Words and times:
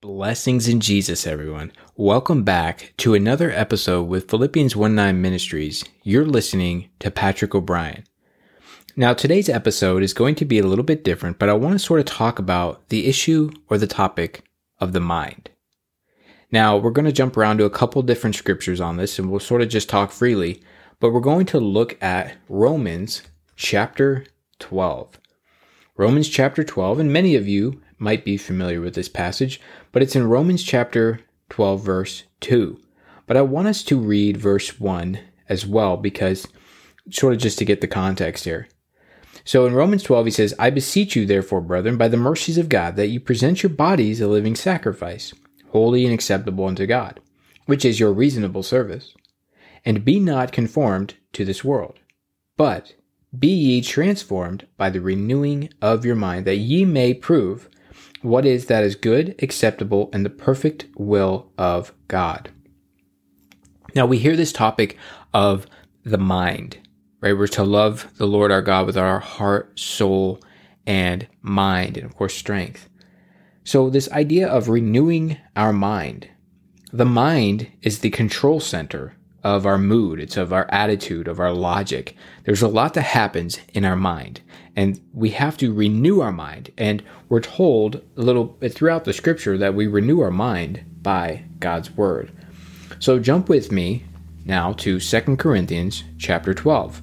Blessings 0.00 0.68
in 0.68 0.78
Jesus, 0.78 1.26
everyone. 1.26 1.72
Welcome 1.96 2.44
back 2.44 2.92
to 2.98 3.14
another 3.14 3.50
episode 3.50 4.04
with 4.04 4.30
Philippians 4.30 4.76
1 4.76 4.94
9 4.94 5.20
Ministries. 5.20 5.84
You're 6.04 6.24
listening 6.24 6.88
to 7.00 7.10
Patrick 7.10 7.52
O'Brien. 7.52 8.04
Now, 8.94 9.12
today's 9.12 9.48
episode 9.48 10.04
is 10.04 10.14
going 10.14 10.36
to 10.36 10.44
be 10.44 10.60
a 10.60 10.66
little 10.66 10.84
bit 10.84 11.02
different, 11.02 11.40
but 11.40 11.48
I 11.48 11.54
want 11.54 11.72
to 11.72 11.80
sort 11.80 11.98
of 11.98 12.06
talk 12.06 12.38
about 12.38 12.88
the 12.90 13.08
issue 13.08 13.50
or 13.68 13.76
the 13.76 13.88
topic 13.88 14.44
of 14.78 14.92
the 14.92 15.00
mind. 15.00 15.50
Now, 16.52 16.76
we're 16.76 16.92
going 16.92 17.06
to 17.06 17.10
jump 17.10 17.36
around 17.36 17.58
to 17.58 17.64
a 17.64 17.70
couple 17.70 18.00
different 18.02 18.36
scriptures 18.36 18.80
on 18.80 18.98
this 18.98 19.18
and 19.18 19.28
we'll 19.28 19.40
sort 19.40 19.62
of 19.62 19.68
just 19.68 19.88
talk 19.88 20.12
freely, 20.12 20.62
but 21.00 21.12
we're 21.12 21.18
going 21.18 21.46
to 21.46 21.58
look 21.58 22.00
at 22.00 22.36
Romans 22.48 23.22
chapter 23.56 24.26
12. 24.60 25.18
Romans 25.96 26.28
chapter 26.28 26.62
12, 26.62 27.00
and 27.00 27.12
many 27.12 27.34
of 27.34 27.48
you 27.48 27.80
might 27.98 28.24
be 28.24 28.36
familiar 28.36 28.80
with 28.80 28.94
this 28.94 29.08
passage, 29.08 29.60
but 29.98 30.04
it's 30.04 30.14
in 30.14 30.28
Romans 30.28 30.62
chapter 30.62 31.18
12, 31.48 31.84
verse 31.84 32.22
2. 32.38 32.80
But 33.26 33.36
I 33.36 33.42
want 33.42 33.66
us 33.66 33.82
to 33.82 33.98
read 33.98 34.36
verse 34.36 34.78
1 34.78 35.18
as 35.48 35.66
well, 35.66 35.96
because 35.96 36.46
sort 37.10 37.32
of 37.32 37.40
just 37.40 37.58
to 37.58 37.64
get 37.64 37.80
the 37.80 37.88
context 37.88 38.44
here. 38.44 38.68
So 39.44 39.66
in 39.66 39.74
Romans 39.74 40.04
12, 40.04 40.26
he 40.26 40.30
says, 40.30 40.54
I 40.56 40.70
beseech 40.70 41.16
you, 41.16 41.26
therefore, 41.26 41.60
brethren, 41.60 41.96
by 41.96 42.06
the 42.06 42.16
mercies 42.16 42.58
of 42.58 42.68
God, 42.68 42.94
that 42.94 43.08
you 43.08 43.18
present 43.18 43.64
your 43.64 43.70
bodies 43.70 44.20
a 44.20 44.28
living 44.28 44.54
sacrifice, 44.54 45.34
holy 45.70 46.04
and 46.04 46.14
acceptable 46.14 46.66
unto 46.66 46.86
God, 46.86 47.18
which 47.66 47.84
is 47.84 47.98
your 47.98 48.12
reasonable 48.12 48.62
service. 48.62 49.14
And 49.84 50.04
be 50.04 50.20
not 50.20 50.52
conformed 50.52 51.14
to 51.32 51.44
this 51.44 51.64
world, 51.64 51.98
but 52.56 52.94
be 53.36 53.48
ye 53.48 53.80
transformed 53.80 54.68
by 54.76 54.90
the 54.90 55.00
renewing 55.00 55.70
of 55.82 56.04
your 56.04 56.14
mind, 56.14 56.44
that 56.44 56.58
ye 56.58 56.84
may 56.84 57.14
prove 57.14 57.68
what 58.22 58.44
is 58.44 58.66
that 58.66 58.84
is 58.84 58.94
good, 58.94 59.34
acceptable, 59.42 60.10
and 60.12 60.24
the 60.24 60.30
perfect 60.30 60.86
will 60.96 61.50
of 61.56 61.92
God. 62.08 62.50
Now 63.94 64.06
we 64.06 64.18
hear 64.18 64.36
this 64.36 64.52
topic 64.52 64.96
of 65.32 65.66
the 66.04 66.18
mind, 66.18 66.78
right? 67.20 67.36
We're 67.36 67.46
to 67.48 67.64
love 67.64 68.08
the 68.16 68.26
Lord 68.26 68.50
our 68.50 68.62
God 68.62 68.86
with 68.86 68.96
our 68.96 69.20
heart, 69.20 69.78
soul, 69.78 70.40
and 70.86 71.26
mind, 71.42 71.96
and 71.96 72.06
of 72.06 72.16
course, 72.16 72.34
strength. 72.34 72.88
So, 73.64 73.90
this 73.90 74.10
idea 74.10 74.48
of 74.48 74.70
renewing 74.70 75.36
our 75.54 75.74
mind, 75.74 76.28
the 76.90 77.04
mind 77.04 77.70
is 77.82 77.98
the 77.98 78.08
control 78.08 78.60
center 78.60 79.14
of 79.56 79.64
our 79.64 79.78
mood, 79.78 80.20
it's 80.20 80.36
of 80.36 80.52
our 80.52 80.66
attitude, 80.70 81.26
of 81.26 81.40
our 81.40 81.52
logic. 81.52 82.14
There's 82.44 82.62
a 82.62 82.68
lot 82.68 82.94
that 82.94 83.02
happens 83.02 83.58
in 83.72 83.84
our 83.84 83.96
mind, 83.96 84.42
and 84.76 85.00
we 85.14 85.30
have 85.30 85.56
to 85.58 85.72
renew 85.72 86.20
our 86.20 86.32
mind. 86.32 86.70
And 86.76 87.02
we're 87.28 87.40
told 87.40 88.02
a 88.16 88.20
little 88.20 88.58
throughout 88.70 89.04
the 89.04 89.12
scripture 89.14 89.56
that 89.56 89.74
we 89.74 89.86
renew 89.86 90.20
our 90.20 90.30
mind 90.30 90.84
by 91.02 91.44
God's 91.60 91.90
word. 91.90 92.30
So 92.98 93.18
jump 93.18 93.48
with 93.48 93.72
me 93.72 94.04
now 94.44 94.74
to 94.74 95.00
2 95.00 95.36
Corinthians 95.36 96.04
chapter 96.18 96.52
12. 96.52 97.00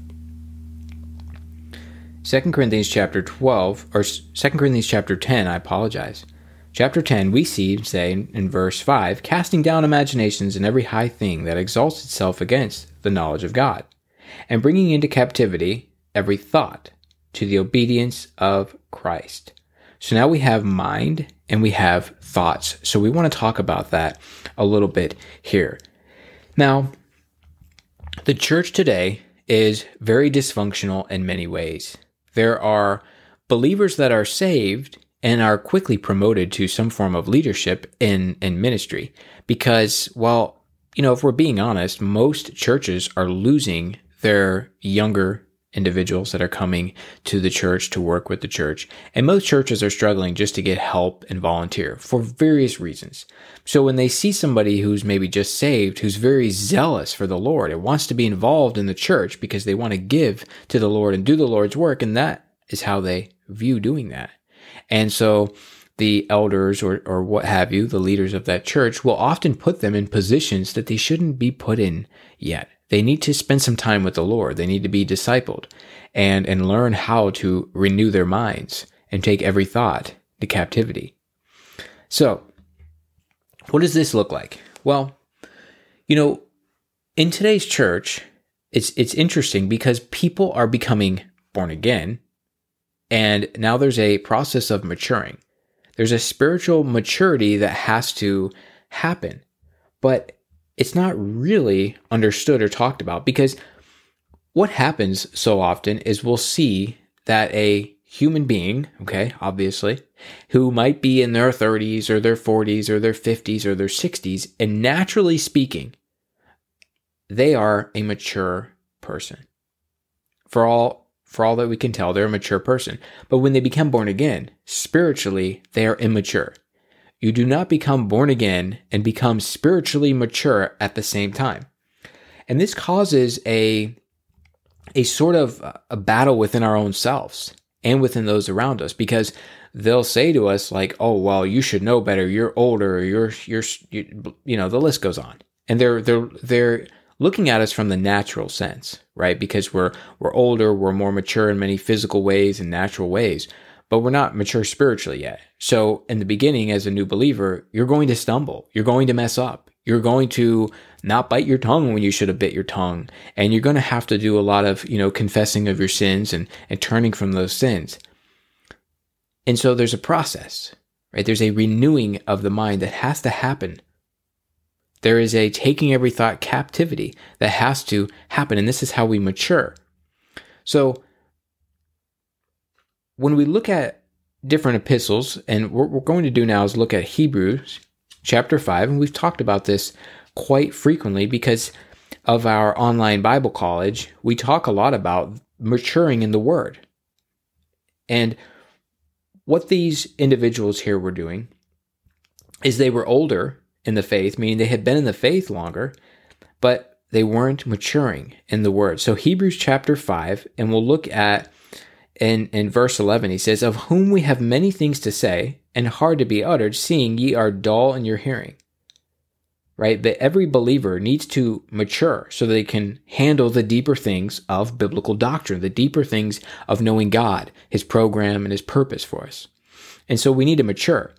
2 2.23 2.41
Corinthians 2.51 2.89
chapter 2.89 3.21
12 3.21 3.87
or 3.93 4.03
2 4.03 4.49
Corinthians 4.51 4.87
chapter 4.87 5.15
10, 5.15 5.47
I 5.47 5.55
apologize. 5.55 6.25
Chapter 6.75 7.01
10, 7.01 7.31
we 7.31 7.45
see, 7.45 7.81
say, 7.83 8.11
in 8.11 8.49
verse 8.49 8.81
5, 8.81 9.23
casting 9.23 9.61
down 9.61 9.85
imaginations 9.85 10.57
and 10.57 10.65
every 10.65 10.83
high 10.83 11.07
thing 11.07 11.45
that 11.45 11.55
exalts 11.55 12.03
itself 12.03 12.41
against 12.41 12.91
the 13.01 13.09
knowledge 13.09 13.45
of 13.45 13.53
God, 13.53 13.85
and 14.49 14.61
bringing 14.61 14.91
into 14.91 15.07
captivity 15.07 15.89
every 16.13 16.35
thought 16.35 16.89
to 17.31 17.45
the 17.45 17.57
obedience 17.57 18.27
of 18.37 18.75
Christ. 18.91 19.53
So 19.99 20.17
now 20.17 20.27
we 20.27 20.39
have 20.39 20.65
mind 20.65 21.27
and 21.47 21.61
we 21.61 21.71
have 21.71 22.07
thoughts. 22.19 22.77
So 22.83 22.99
we 22.99 23.09
want 23.09 23.31
to 23.31 23.39
talk 23.39 23.57
about 23.57 23.91
that 23.91 24.19
a 24.57 24.65
little 24.65 24.89
bit 24.89 25.15
here. 25.41 25.79
Now, 26.57 26.91
the 28.25 28.33
church 28.33 28.73
today 28.73 29.21
is 29.47 29.85
very 30.01 30.29
dysfunctional 30.29 31.09
in 31.09 31.25
many 31.25 31.47
ways. 31.47 31.97
There 32.33 32.61
are 32.61 33.01
believers 33.47 33.95
that 33.95 34.11
are 34.11 34.25
saved 34.25 34.97
and 35.25 35.41
are 35.41 35.57
quickly 35.57 35.97
promoted 35.97 36.51
to 36.51 36.67
some 36.67 36.91
form 36.91 37.15
of 37.15 37.27
leadership 37.27 37.91
in, 37.99 38.37
in 38.43 38.61
ministry. 38.61 39.11
Because, 39.47 40.07
well, 40.15 40.63
you 40.95 41.01
know, 41.01 41.13
if 41.13 41.23
we're 41.23 41.31
being 41.31 41.59
honest, 41.59 41.99
most 41.99 42.55
churches 42.55 43.09
are 43.17 43.27
losing 43.27 43.97
their 44.21 44.71
younger 44.81 45.47
individuals 45.73 46.31
that 46.31 46.43
are 46.43 46.47
coming 46.47 46.93
to 47.23 47.39
the 47.39 47.49
church 47.49 47.89
to 47.89 47.99
work 47.99 48.29
with 48.29 48.41
the 48.41 48.47
church. 48.47 48.87
And 49.15 49.25
most 49.25 49.47
churches 49.47 49.81
are 49.81 49.89
struggling 49.89 50.35
just 50.35 50.53
to 50.55 50.61
get 50.61 50.77
help 50.77 51.25
and 51.27 51.39
volunteer 51.41 51.95
for 51.95 52.21
various 52.21 52.79
reasons. 52.79 53.25
So 53.65 53.81
when 53.81 53.95
they 53.95 54.07
see 54.07 54.31
somebody 54.31 54.81
who's 54.81 55.03
maybe 55.03 55.27
just 55.27 55.57
saved, 55.57 55.99
who's 55.99 56.17
very 56.17 56.51
zealous 56.51 57.15
for 57.15 57.25
the 57.25 57.39
Lord 57.39 57.71
and 57.71 57.81
wants 57.81 58.05
to 58.07 58.13
be 58.13 58.27
involved 58.27 58.77
in 58.77 58.85
the 58.85 58.93
church 58.93 59.41
because 59.41 59.65
they 59.65 59.73
want 59.73 59.91
to 59.91 59.97
give 59.97 60.45
to 60.67 60.77
the 60.77 60.87
Lord 60.87 61.15
and 61.15 61.25
do 61.25 61.35
the 61.35 61.47
Lord's 61.47 61.75
work, 61.75 62.03
and 62.03 62.15
that 62.15 62.45
is 62.69 62.83
how 62.83 63.01
they 63.01 63.31
view 63.49 63.79
doing 63.79 64.09
that. 64.09 64.29
And 64.89 65.11
so 65.11 65.53
the 65.97 66.29
elders 66.29 66.83
or, 66.83 67.01
or 67.05 67.23
what 67.23 67.45
have 67.45 67.71
you, 67.71 67.87
the 67.87 67.99
leaders 67.99 68.33
of 68.33 68.45
that 68.45 68.65
church, 68.65 69.03
will 69.03 69.15
often 69.15 69.55
put 69.55 69.81
them 69.81 69.95
in 69.95 70.07
positions 70.07 70.73
that 70.73 70.87
they 70.87 70.97
shouldn't 70.97 71.39
be 71.39 71.51
put 71.51 71.79
in 71.79 72.07
yet. 72.37 72.69
They 72.89 73.01
need 73.01 73.21
to 73.23 73.33
spend 73.33 73.61
some 73.61 73.75
time 73.75 74.03
with 74.03 74.15
the 74.15 74.23
Lord. 74.23 74.57
They 74.57 74.67
need 74.67 74.83
to 74.83 74.89
be 74.89 75.05
discipled 75.05 75.65
and, 76.13 76.45
and 76.45 76.67
learn 76.67 76.93
how 76.93 77.31
to 77.31 77.69
renew 77.73 78.11
their 78.11 78.25
minds 78.25 78.85
and 79.11 79.23
take 79.23 79.41
every 79.41 79.65
thought 79.65 80.15
to 80.41 80.47
captivity. 80.47 81.15
So, 82.09 82.43
what 83.71 83.79
does 83.79 83.93
this 83.93 84.13
look 84.13 84.31
like? 84.31 84.59
Well, 84.83 85.17
you 86.07 86.15
know, 86.15 86.41
in 87.15 87.31
today's 87.31 87.65
church, 87.65 88.21
it's 88.71 88.91
it's 88.95 89.13
interesting 89.13 89.67
because 89.67 90.01
people 90.01 90.51
are 90.51 90.67
becoming 90.67 91.21
born 91.53 91.71
again 91.71 92.19
and 93.09 93.47
now 93.57 93.77
there's 93.77 93.99
a 93.99 94.19
process 94.19 94.71
of 94.71 94.83
maturing. 94.83 95.37
There's 95.95 96.11
a 96.11 96.19
spiritual 96.19 96.83
maturity 96.83 97.57
that 97.57 97.69
has 97.69 98.11
to 98.13 98.51
happen, 98.89 99.41
but 100.01 100.37
it's 100.77 100.95
not 100.95 101.13
really 101.17 101.95
understood 102.11 102.61
or 102.61 102.69
talked 102.69 103.01
about 103.01 103.25
because 103.25 103.55
what 104.53 104.69
happens 104.71 105.27
so 105.37 105.61
often 105.61 105.99
is 105.99 106.23
we'll 106.23 106.37
see 106.37 106.97
that 107.25 107.53
a 107.53 107.95
human 108.03 108.45
being, 108.45 108.87
okay, 109.01 109.33
obviously, 109.41 110.01
who 110.49 110.71
might 110.71 111.01
be 111.01 111.21
in 111.21 111.33
their 111.33 111.51
30s 111.51 112.09
or 112.09 112.19
their 112.19 112.35
40s 112.35 112.89
or 112.89 112.99
their 112.99 113.13
50s 113.13 113.65
or 113.65 113.75
their 113.75 113.87
60s, 113.87 114.53
and 114.59 114.81
naturally 114.81 115.37
speaking, 115.37 115.93
they 117.29 117.53
are 117.53 117.91
a 117.93 118.03
mature 118.03 118.71
person. 119.01 119.45
For 120.47 120.65
all 120.65 121.04
for 121.35 121.45
all 121.45 121.55
that 121.57 121.67
we 121.67 121.77
can 121.77 121.91
tell, 121.91 122.13
they're 122.13 122.25
a 122.25 122.29
mature 122.29 122.59
person. 122.59 122.97
But 123.29 123.39
when 123.39 123.53
they 123.53 123.59
become 123.59 123.91
born 123.91 124.07
again, 124.07 124.49
spiritually, 124.65 125.61
they 125.73 125.85
are 125.85 125.97
immature. 125.97 126.53
You 127.19 127.31
do 127.31 127.45
not 127.45 127.69
become 127.69 128.07
born 128.07 128.29
again 128.29 128.79
and 128.91 129.03
become 129.03 129.39
spiritually 129.39 130.13
mature 130.13 130.75
at 130.79 130.95
the 130.95 131.03
same 131.03 131.33
time. 131.33 131.65
And 132.47 132.59
this 132.59 132.73
causes 132.73 133.39
a, 133.45 133.95
a 134.93 135.03
sort 135.03 135.35
of 135.35 135.61
a 135.89 135.97
battle 135.97 136.37
within 136.37 136.63
our 136.63 136.75
own 136.75 136.93
selves 136.93 137.53
and 137.83 138.01
within 138.01 138.25
those 138.25 138.49
around 138.49 138.81
us 138.81 138.93
because 138.93 139.33
they'll 139.73 140.03
say 140.03 140.31
to 140.33 140.47
us 140.47 140.71
like, 140.71 140.95
"Oh, 140.99 141.17
well, 141.17 141.45
you 141.45 141.61
should 141.61 141.83
know 141.83 142.01
better. 142.01 142.27
You're 142.27 142.53
older. 142.55 143.03
You're 143.03 143.31
you're 143.45 143.63
you, 143.91 144.35
you 144.45 144.57
know, 144.57 144.69
the 144.69 144.81
list 144.81 145.01
goes 145.01 145.17
on." 145.17 145.41
And 145.67 145.79
they're 145.79 146.01
they're 146.01 146.27
they're 146.43 146.87
looking 147.19 147.49
at 147.49 147.61
us 147.61 147.71
from 147.71 147.89
the 147.89 147.97
natural 147.97 148.49
sense, 148.49 148.99
right? 149.15 149.39
Because 149.39 149.73
we're 149.73 149.91
we're 150.19 150.33
older, 150.33 150.73
we're 150.73 150.91
more 150.91 151.11
mature 151.11 151.49
in 151.49 151.59
many 151.59 151.77
physical 151.77 152.23
ways 152.23 152.59
and 152.59 152.69
natural 152.69 153.09
ways, 153.09 153.47
but 153.89 153.99
we're 153.99 154.09
not 154.09 154.35
mature 154.35 154.63
spiritually 154.63 155.21
yet. 155.21 155.39
So 155.59 156.03
in 156.09 156.19
the 156.19 156.25
beginning 156.25 156.71
as 156.71 156.85
a 156.85 156.91
new 156.91 157.05
believer, 157.05 157.67
you're 157.71 157.85
going 157.85 158.07
to 158.07 158.15
stumble. 158.15 158.67
You're 158.73 158.83
going 158.83 159.07
to 159.07 159.13
mess 159.13 159.37
up. 159.37 159.69
You're 159.85 159.99
going 159.99 160.29
to 160.29 160.69
not 161.03 161.29
bite 161.29 161.45
your 161.45 161.59
tongue 161.59 161.93
when 161.93 162.01
you 162.01 162.09
should 162.09 162.27
have 162.27 162.39
bit 162.39 162.53
your 162.53 162.63
tongue. 162.63 163.09
And 163.37 163.53
you're 163.53 163.61
going 163.61 163.75
to 163.75 163.81
have 163.81 164.07
to 164.07 164.17
do 164.17 164.39
a 164.39 164.41
lot 164.41 164.65
of, 164.65 164.87
you 164.89 164.97
know, 164.97 165.11
confessing 165.11 165.67
of 165.67 165.79
your 165.79 165.87
sins 165.87 166.33
and, 166.33 166.47
and 166.69 166.81
turning 166.81 167.13
from 167.13 167.33
those 167.33 167.53
sins. 167.53 167.99
And 169.45 169.59
so 169.59 169.75
there's 169.75 169.93
a 169.93 169.99
process, 169.99 170.73
right? 171.13 171.23
There's 171.23 171.41
a 171.41 171.51
renewing 171.51 172.19
of 172.25 172.41
the 172.41 172.49
mind 172.49 172.81
that 172.81 172.93
has 172.93 173.21
to 173.21 173.29
happen 173.29 173.79
there 175.05 175.19
is 175.19 175.35
a 175.35 175.51
taking 175.51 175.93
every 175.93 176.09
thought 176.09 176.41
captivity 176.41 177.13
that 177.37 177.51
has 177.51 177.83
to 177.83 178.09
happen. 178.29 178.57
And 178.57 178.67
this 178.67 178.81
is 178.81 178.93
how 178.93 179.05
we 179.05 179.19
mature. 179.19 179.75
So 180.63 181.03
when 183.15 183.35
we 183.35 183.45
look 183.45 183.69
at 183.69 184.01
different 184.47 184.77
epistles, 184.77 185.37
and 185.47 185.69
what 185.69 185.91
we're 185.91 185.99
going 185.99 186.23
to 186.23 186.31
do 186.31 186.43
now 186.43 186.63
is 186.63 186.75
look 186.75 186.91
at 186.91 187.03
Hebrews 187.03 187.81
chapter 188.23 188.57
5. 188.57 188.89
And 188.89 188.99
we've 188.99 189.13
talked 189.13 189.41
about 189.41 189.65
this 189.65 189.93
quite 190.33 190.73
frequently 190.73 191.27
because 191.27 191.71
of 192.25 192.47
our 192.47 192.75
online 192.75 193.21
Bible 193.21 193.51
college. 193.51 194.09
We 194.23 194.35
talk 194.35 194.65
a 194.65 194.71
lot 194.71 194.95
about 194.95 195.39
maturing 195.59 196.23
in 196.23 196.31
the 196.31 196.39
Word. 196.39 196.79
And 198.09 198.35
what 199.43 199.69
these 199.69 200.15
individuals 200.17 200.79
here 200.79 200.97
were 200.97 201.11
doing 201.11 201.49
is 202.63 202.79
they 202.79 202.89
were 202.89 203.05
older 203.05 203.61
in 203.85 203.95
the 203.95 204.03
faith, 204.03 204.37
meaning 204.37 204.57
they 204.57 204.65
had 204.65 204.83
been 204.83 204.97
in 204.97 205.05
the 205.05 205.13
faith 205.13 205.49
longer, 205.49 205.93
but 206.61 206.99
they 207.11 207.23
weren't 207.23 207.65
maturing 207.65 208.33
in 208.47 208.63
the 208.63 208.71
word. 208.71 208.99
So 208.99 209.15
Hebrews 209.15 209.57
chapter 209.57 209.95
5, 209.95 210.47
and 210.57 210.71
we'll 210.71 210.85
look 210.85 211.07
at 211.07 211.51
in, 212.19 212.47
in 212.47 212.69
verse 212.69 212.99
11, 212.99 213.31
he 213.31 213.37
says, 213.37 213.61
Of 213.61 213.75
whom 213.75 214.09
we 214.09 214.21
have 214.21 214.41
many 214.41 214.71
things 214.71 214.99
to 215.01 215.11
say, 215.11 215.59
and 215.73 215.87
hard 215.87 216.19
to 216.19 216.25
be 216.25 216.43
uttered, 216.43 216.75
seeing 216.75 217.17
ye 217.17 217.35
are 217.35 217.51
dull 217.51 217.93
in 217.93 218.05
your 218.05 218.17
hearing. 218.17 218.55
Right? 219.77 220.01
That 220.01 220.21
every 220.23 220.45
believer 220.45 221.01
needs 221.01 221.25
to 221.27 221.63
mature 221.69 222.27
so 222.31 222.45
they 222.45 222.63
can 222.63 222.99
handle 223.07 223.49
the 223.49 223.63
deeper 223.63 223.95
things 223.95 224.41
of 224.47 224.77
biblical 224.77 225.15
doctrine, 225.15 225.59
the 225.59 225.69
deeper 225.69 226.05
things 226.05 226.39
of 226.69 226.81
knowing 226.81 227.09
God, 227.09 227.51
his 227.69 227.83
program, 227.83 228.45
and 228.45 228.53
his 228.53 228.61
purpose 228.61 229.03
for 229.03 229.25
us. 229.25 229.49
And 230.07 230.17
so 230.17 230.31
we 230.31 230.45
need 230.45 230.57
to 230.57 230.63
mature. 230.63 231.13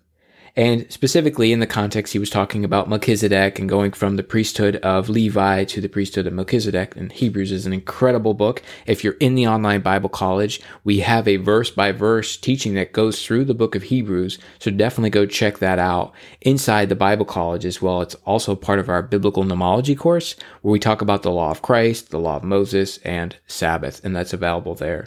And 0.57 0.91
specifically 0.91 1.53
in 1.53 1.61
the 1.61 1.67
context, 1.67 2.15
he 2.15 2.19
was 2.19 2.31
talking 2.31 2.65
about 2.65 2.89
Melchizedek 2.89 3.59
and 3.59 3.69
going 3.69 3.93
from 3.93 4.17
the 4.17 4.23
priesthood 4.23 4.77
of 4.77 5.11
Levi 5.11 5.65
to 5.65 5.83
the 5.83 5.89
priesthood 5.89 6.27
of 6.27 6.33
Melchizedek. 6.33 6.97
And 6.97 7.13
Hebrews 7.13 7.53
is 7.53 7.67
an 7.67 7.75
incredible 7.75 8.33
book. 8.33 8.63
If 8.87 9.05
you're 9.05 9.19
in 9.21 9.35
the 9.35 9.47
online 9.47 9.83
Bible 9.83 10.09
college, 10.09 10.63
we 10.83 11.01
have 11.01 11.29
a 11.29 11.37
verse 11.37 11.71
by 11.71 11.93
verse 11.93 12.39
teaching 12.39 12.73
that 12.75 12.95
goes 12.95 13.23
through 13.23 13.45
the 13.45 13.53
book 13.53 13.75
of 13.75 13.83
Hebrews. 13.83 14.39
So 14.59 14.71
definitely 14.71 15.11
go 15.11 15.27
check 15.27 15.59
that 15.59 15.79
out 15.79 16.15
inside 16.41 16.89
the 16.89 16.97
Bible 16.97 17.27
college 17.27 17.67
as 17.67 17.83
well. 17.83 18.01
It's 18.01 18.15
also 18.25 18.57
part 18.57 18.79
of 18.79 18.89
our 18.89 19.03
biblical 19.03 19.45
nomology 19.45 19.97
course 19.97 20.37
where 20.63 20.73
we 20.73 20.81
talk 20.81 21.03
about 21.03 21.23
the 21.23 21.31
law 21.31 21.51
of 21.51 21.61
Christ, 21.61 22.11
the 22.11 22.19
law 22.19 22.37
of 22.37 22.45
Moses, 22.45 22.97
and 23.05 23.37
Sabbath. 23.47 24.03
And 24.03 24.17
that's 24.17 24.33
available 24.33 24.75
there. 24.75 25.07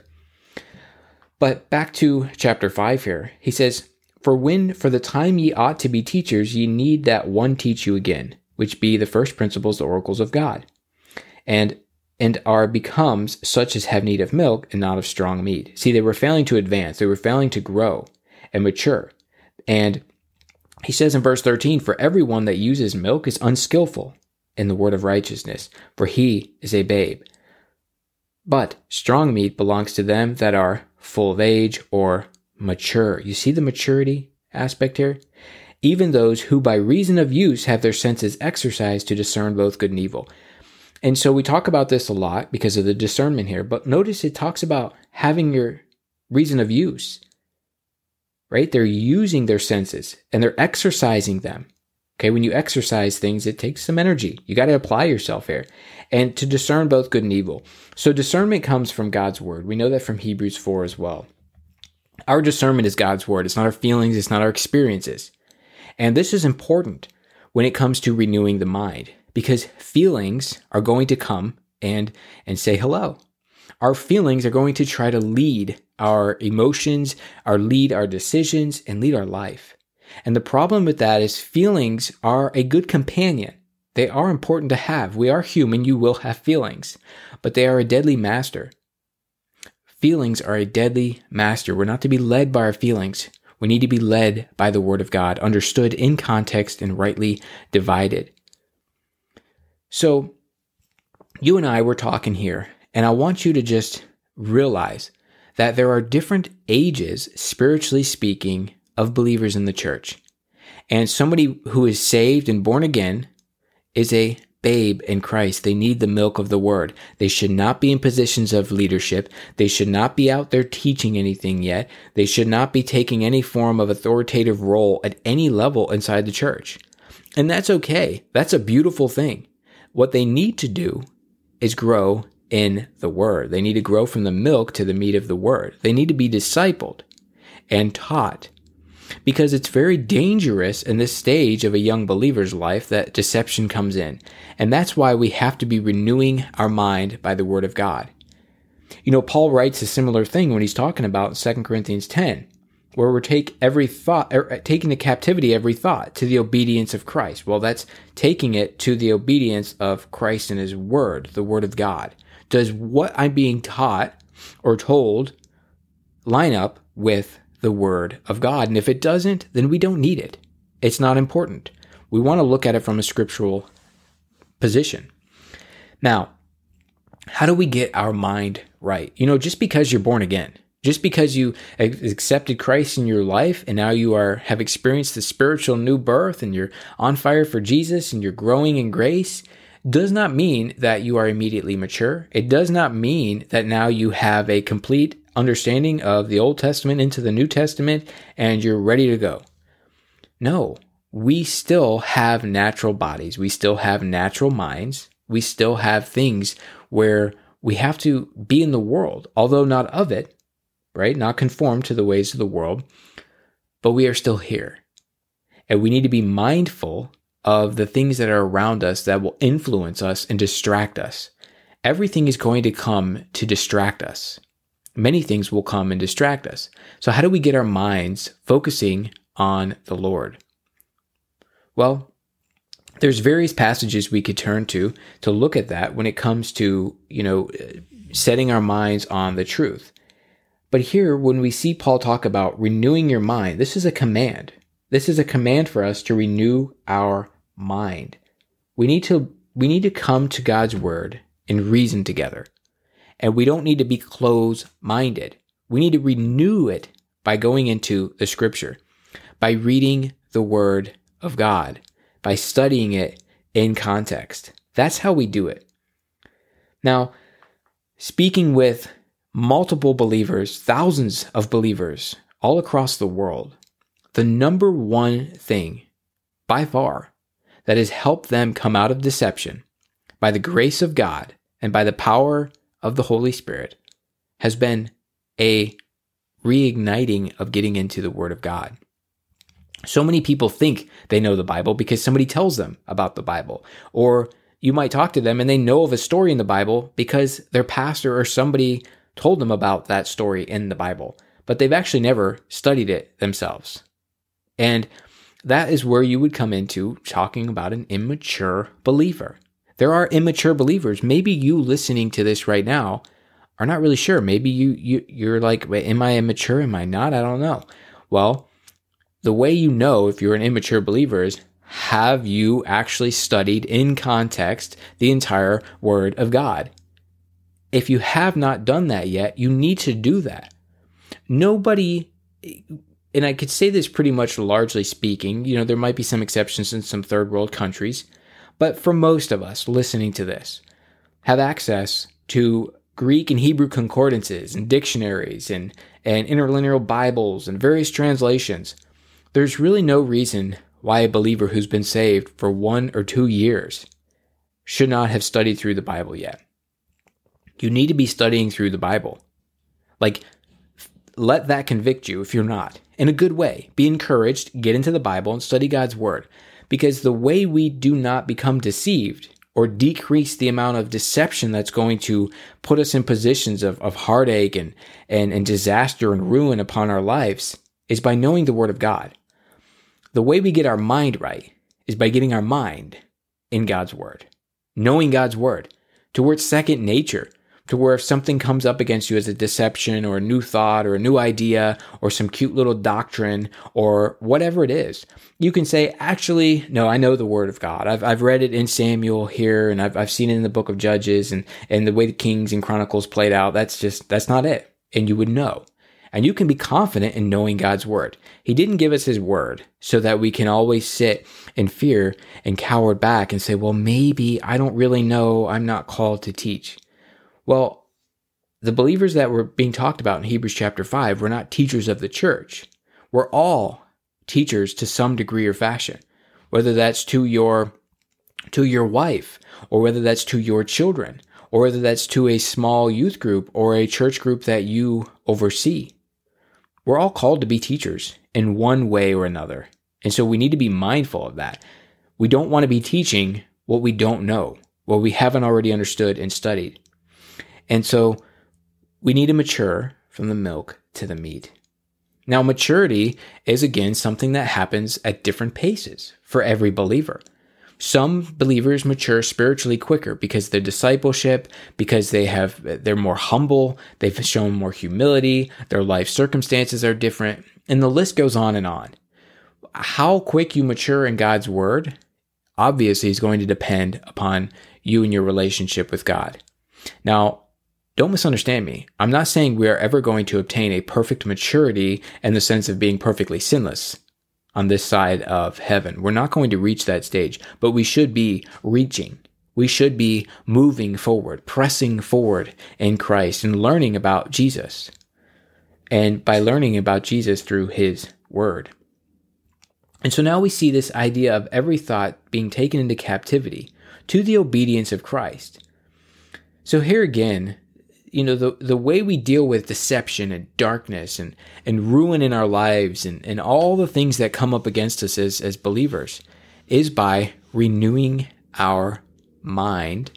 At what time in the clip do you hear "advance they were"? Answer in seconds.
16.57-17.15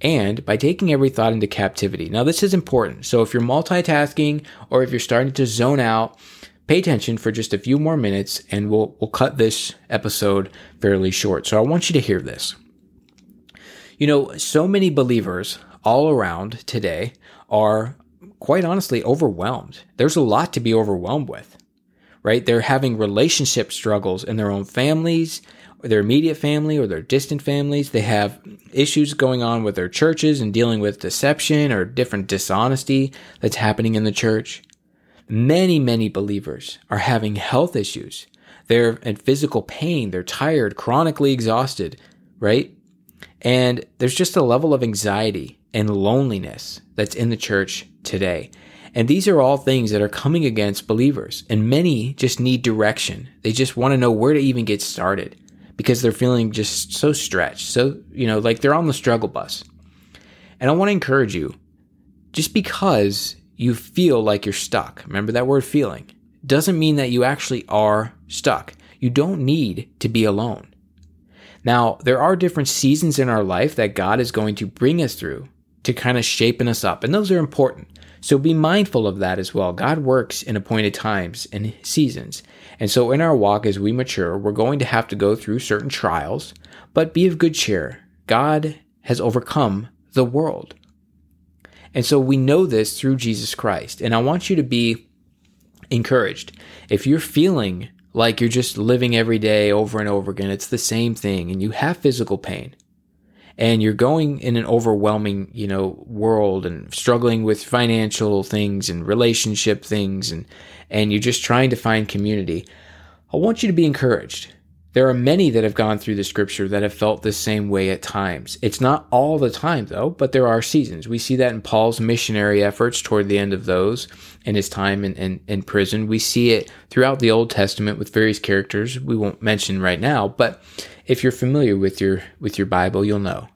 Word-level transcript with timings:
and 0.00 0.44
by 0.44 0.56
taking 0.56 0.92
every 0.92 1.08
thought 1.08 1.32
into 1.32 1.46
captivity. 1.46 2.08
Now 2.08 2.24
this 2.24 2.42
is 2.42 2.54
important. 2.54 3.06
So 3.06 3.22
if 3.22 3.32
you're 3.32 3.42
multitasking 3.42 4.44
or 4.70 4.82
if 4.82 4.90
you're 4.90 5.00
starting 5.00 5.32
to 5.32 5.46
zone 5.46 5.80
out, 5.80 6.18
pay 6.66 6.78
attention 6.78 7.16
for 7.16 7.32
just 7.32 7.54
a 7.54 7.58
few 7.58 7.78
more 7.78 7.96
minutes 7.96 8.42
and 8.50 8.70
we'll 8.70 8.96
we'll 9.00 9.10
cut 9.10 9.38
this 9.38 9.74
episode 9.88 10.50
fairly 10.80 11.10
short. 11.10 11.46
So 11.46 11.58
I 11.58 11.66
want 11.66 11.88
you 11.88 11.94
to 11.94 12.06
hear 12.06 12.20
this. 12.20 12.54
You 13.98 14.06
know, 14.06 14.36
so 14.36 14.68
many 14.68 14.90
believers 14.90 15.58
all 15.82 16.10
around 16.10 16.66
today 16.66 17.14
are 17.48 17.96
quite 18.40 18.64
honestly 18.64 19.02
overwhelmed. 19.04 19.80
There's 19.96 20.16
a 20.16 20.20
lot 20.20 20.52
to 20.54 20.60
be 20.60 20.74
overwhelmed 20.74 21.28
with, 21.28 21.56
right? 22.22 22.44
They're 22.44 22.60
having 22.60 22.98
relationship 22.98 23.72
struggles 23.72 24.24
in 24.24 24.36
their 24.36 24.50
own 24.50 24.64
families, 24.64 25.42
their 25.82 26.00
immediate 26.00 26.36
family, 26.36 26.78
or 26.78 26.86
their 26.86 27.02
distant 27.02 27.42
families. 27.42 27.90
They 27.90 28.00
have 28.00 28.40
issues 28.72 29.14
going 29.14 29.42
on 29.42 29.62
with 29.62 29.76
their 29.76 29.88
churches 29.88 30.40
and 30.40 30.52
dealing 30.52 30.80
with 30.80 31.00
deception 31.00 31.72
or 31.72 31.84
different 31.84 32.26
dishonesty 32.26 33.12
that's 33.40 33.56
happening 33.56 33.94
in 33.94 34.04
the 34.04 34.12
church. 34.12 34.62
Many, 35.28 35.78
many 35.78 36.08
believers 36.08 36.78
are 36.88 36.98
having 36.98 37.36
health 37.36 37.76
issues. 37.76 38.26
They're 38.68 38.94
in 39.02 39.16
physical 39.16 39.62
pain. 39.62 40.10
They're 40.10 40.22
tired, 40.22 40.76
chronically 40.76 41.32
exhausted, 41.32 42.00
right? 42.40 42.72
And 43.42 43.84
there's 43.98 44.14
just 44.14 44.36
a 44.36 44.42
level 44.42 44.74
of 44.74 44.82
anxiety 44.82 45.55
and 45.74 45.90
loneliness 45.90 46.80
that's 46.94 47.14
in 47.14 47.30
the 47.30 47.36
church 47.36 47.86
today. 48.02 48.50
And 48.94 49.08
these 49.08 49.28
are 49.28 49.42
all 49.42 49.58
things 49.58 49.90
that 49.90 50.00
are 50.00 50.08
coming 50.08 50.46
against 50.46 50.86
believers. 50.86 51.44
And 51.50 51.68
many 51.68 52.14
just 52.14 52.40
need 52.40 52.62
direction. 52.62 53.28
They 53.42 53.52
just 53.52 53.76
want 53.76 53.92
to 53.92 53.98
know 53.98 54.10
where 54.10 54.32
to 54.32 54.40
even 54.40 54.64
get 54.64 54.80
started 54.80 55.36
because 55.76 56.00
they're 56.00 56.12
feeling 56.12 56.50
just 56.50 56.94
so 56.94 57.12
stretched. 57.12 57.68
So, 57.68 57.98
you 58.10 58.26
know, 58.26 58.38
like 58.38 58.60
they're 58.60 58.74
on 58.74 58.86
the 58.86 58.94
struggle 58.94 59.28
bus. 59.28 59.62
And 60.58 60.70
I 60.70 60.72
want 60.72 60.88
to 60.88 60.92
encourage 60.92 61.34
you 61.34 61.54
just 62.32 62.54
because 62.54 63.36
you 63.56 63.74
feel 63.74 64.22
like 64.22 64.46
you're 64.46 64.52
stuck, 64.54 65.04
remember 65.06 65.32
that 65.32 65.46
word 65.46 65.64
feeling, 65.64 66.10
doesn't 66.46 66.78
mean 66.78 66.96
that 66.96 67.10
you 67.10 67.24
actually 67.24 67.66
are 67.68 68.14
stuck. 68.28 68.72
You 68.98 69.10
don't 69.10 69.44
need 69.44 69.90
to 70.00 70.08
be 70.08 70.24
alone. 70.24 70.74
Now, 71.64 71.98
there 72.02 72.22
are 72.22 72.36
different 72.36 72.68
seasons 72.68 73.18
in 73.18 73.28
our 73.28 73.42
life 73.42 73.74
that 73.76 73.94
God 73.94 74.20
is 74.20 74.30
going 74.30 74.54
to 74.56 74.66
bring 74.66 75.02
us 75.02 75.14
through 75.14 75.48
to 75.86 75.92
kind 75.92 76.18
of 76.18 76.24
shaping 76.24 76.68
us 76.68 76.84
up, 76.84 77.02
and 77.02 77.14
those 77.14 77.30
are 77.30 77.38
important. 77.38 77.88
So 78.20 78.38
be 78.38 78.54
mindful 78.54 79.06
of 79.06 79.18
that 79.18 79.38
as 79.38 79.54
well. 79.54 79.72
God 79.72 79.98
works 79.98 80.42
in 80.42 80.56
appointed 80.56 80.94
times 80.94 81.46
and 81.52 81.72
seasons. 81.82 82.42
And 82.80 82.90
so 82.90 83.12
in 83.12 83.20
our 83.20 83.36
walk 83.36 83.66
as 83.66 83.78
we 83.78 83.92
mature, 83.92 84.36
we're 84.36 84.52
going 84.52 84.80
to 84.80 84.84
have 84.84 85.06
to 85.08 85.16
go 85.16 85.36
through 85.36 85.60
certain 85.60 85.88
trials, 85.88 86.52
but 86.92 87.14
be 87.14 87.26
of 87.26 87.38
good 87.38 87.54
cheer. 87.54 88.00
God 88.26 88.78
has 89.02 89.20
overcome 89.20 89.88
the 90.12 90.24
world. 90.24 90.74
And 91.94 92.04
so 92.04 92.18
we 92.18 92.36
know 92.36 92.66
this 92.66 92.98
through 92.98 93.16
Jesus 93.16 93.54
Christ. 93.54 94.00
And 94.00 94.14
I 94.14 94.18
want 94.18 94.50
you 94.50 94.56
to 94.56 94.62
be 94.64 95.06
encouraged. 95.90 96.58
If 96.90 97.06
you're 97.06 97.20
feeling 97.20 97.88
like 98.12 98.40
you're 98.40 98.50
just 98.50 98.76
living 98.76 99.14
every 99.14 99.38
day 99.38 99.70
over 99.70 100.00
and 100.00 100.08
over 100.08 100.32
again, 100.32 100.50
it's 100.50 100.66
the 100.66 100.78
same 100.78 101.14
thing, 101.14 101.50
and 101.50 101.62
you 101.62 101.70
have 101.70 101.98
physical 101.98 102.38
pain, 102.38 102.74
and 103.58 103.82
you're 103.82 103.94
going 103.94 104.40
in 104.40 104.56
an 104.56 104.66
overwhelming, 104.66 105.50
you 105.52 105.66
know, 105.66 106.04
world 106.06 106.66
and 106.66 106.92
struggling 106.92 107.42
with 107.44 107.64
financial 107.64 108.42
things 108.42 108.90
and 108.90 109.06
relationship 109.06 109.84
things 109.84 110.30
and 110.30 110.44
and 110.88 111.12
you're 111.12 111.20
just 111.20 111.42
trying 111.42 111.70
to 111.70 111.76
find 111.76 112.08
community, 112.08 112.64
I 113.32 113.38
want 113.38 113.62
you 113.62 113.66
to 113.66 113.72
be 113.72 113.86
encouraged. 113.86 114.52
There 114.92 115.08
are 115.08 115.14
many 115.14 115.50
that 115.50 115.64
have 115.64 115.74
gone 115.74 115.98
through 115.98 116.14
the 116.14 116.24
scripture 116.24 116.68
that 116.68 116.82
have 116.82 116.94
felt 116.94 117.20
the 117.20 117.32
same 117.32 117.68
way 117.68 117.90
at 117.90 118.00
times. 118.00 118.56
It's 118.62 118.80
not 118.80 119.06
all 119.10 119.38
the 119.38 119.50
time 119.50 119.86
though, 119.86 120.08
but 120.08 120.32
there 120.32 120.46
are 120.46 120.62
seasons. 120.62 121.06
We 121.06 121.18
see 121.18 121.36
that 121.36 121.52
in 121.52 121.60
Paul's 121.60 122.00
missionary 122.00 122.62
efforts 122.64 123.02
toward 123.02 123.28
the 123.28 123.36
end 123.36 123.52
of 123.52 123.66
those 123.66 124.08
in 124.46 124.54
his 124.54 124.70
time 124.70 125.04
in, 125.04 125.12
in, 125.14 125.40
in 125.48 125.62
prison. 125.64 126.06
We 126.06 126.18
see 126.18 126.52
it 126.52 126.72
throughout 126.88 127.18
the 127.18 127.30
Old 127.30 127.50
Testament 127.50 127.98
with 127.98 128.14
various 128.14 128.38
characters 128.38 128.98
we 128.98 129.16
won't 129.16 129.42
mention 129.42 129.82
right 129.82 130.00
now, 130.00 130.28
but 130.28 130.62
if 131.06 131.22
you're 131.22 131.32
familiar 131.32 131.76
with 131.76 132.00
your 132.00 132.22
with 132.40 132.58
your 132.58 132.66
Bible, 132.66 133.04
you'll 133.04 133.18
know. 133.18 133.48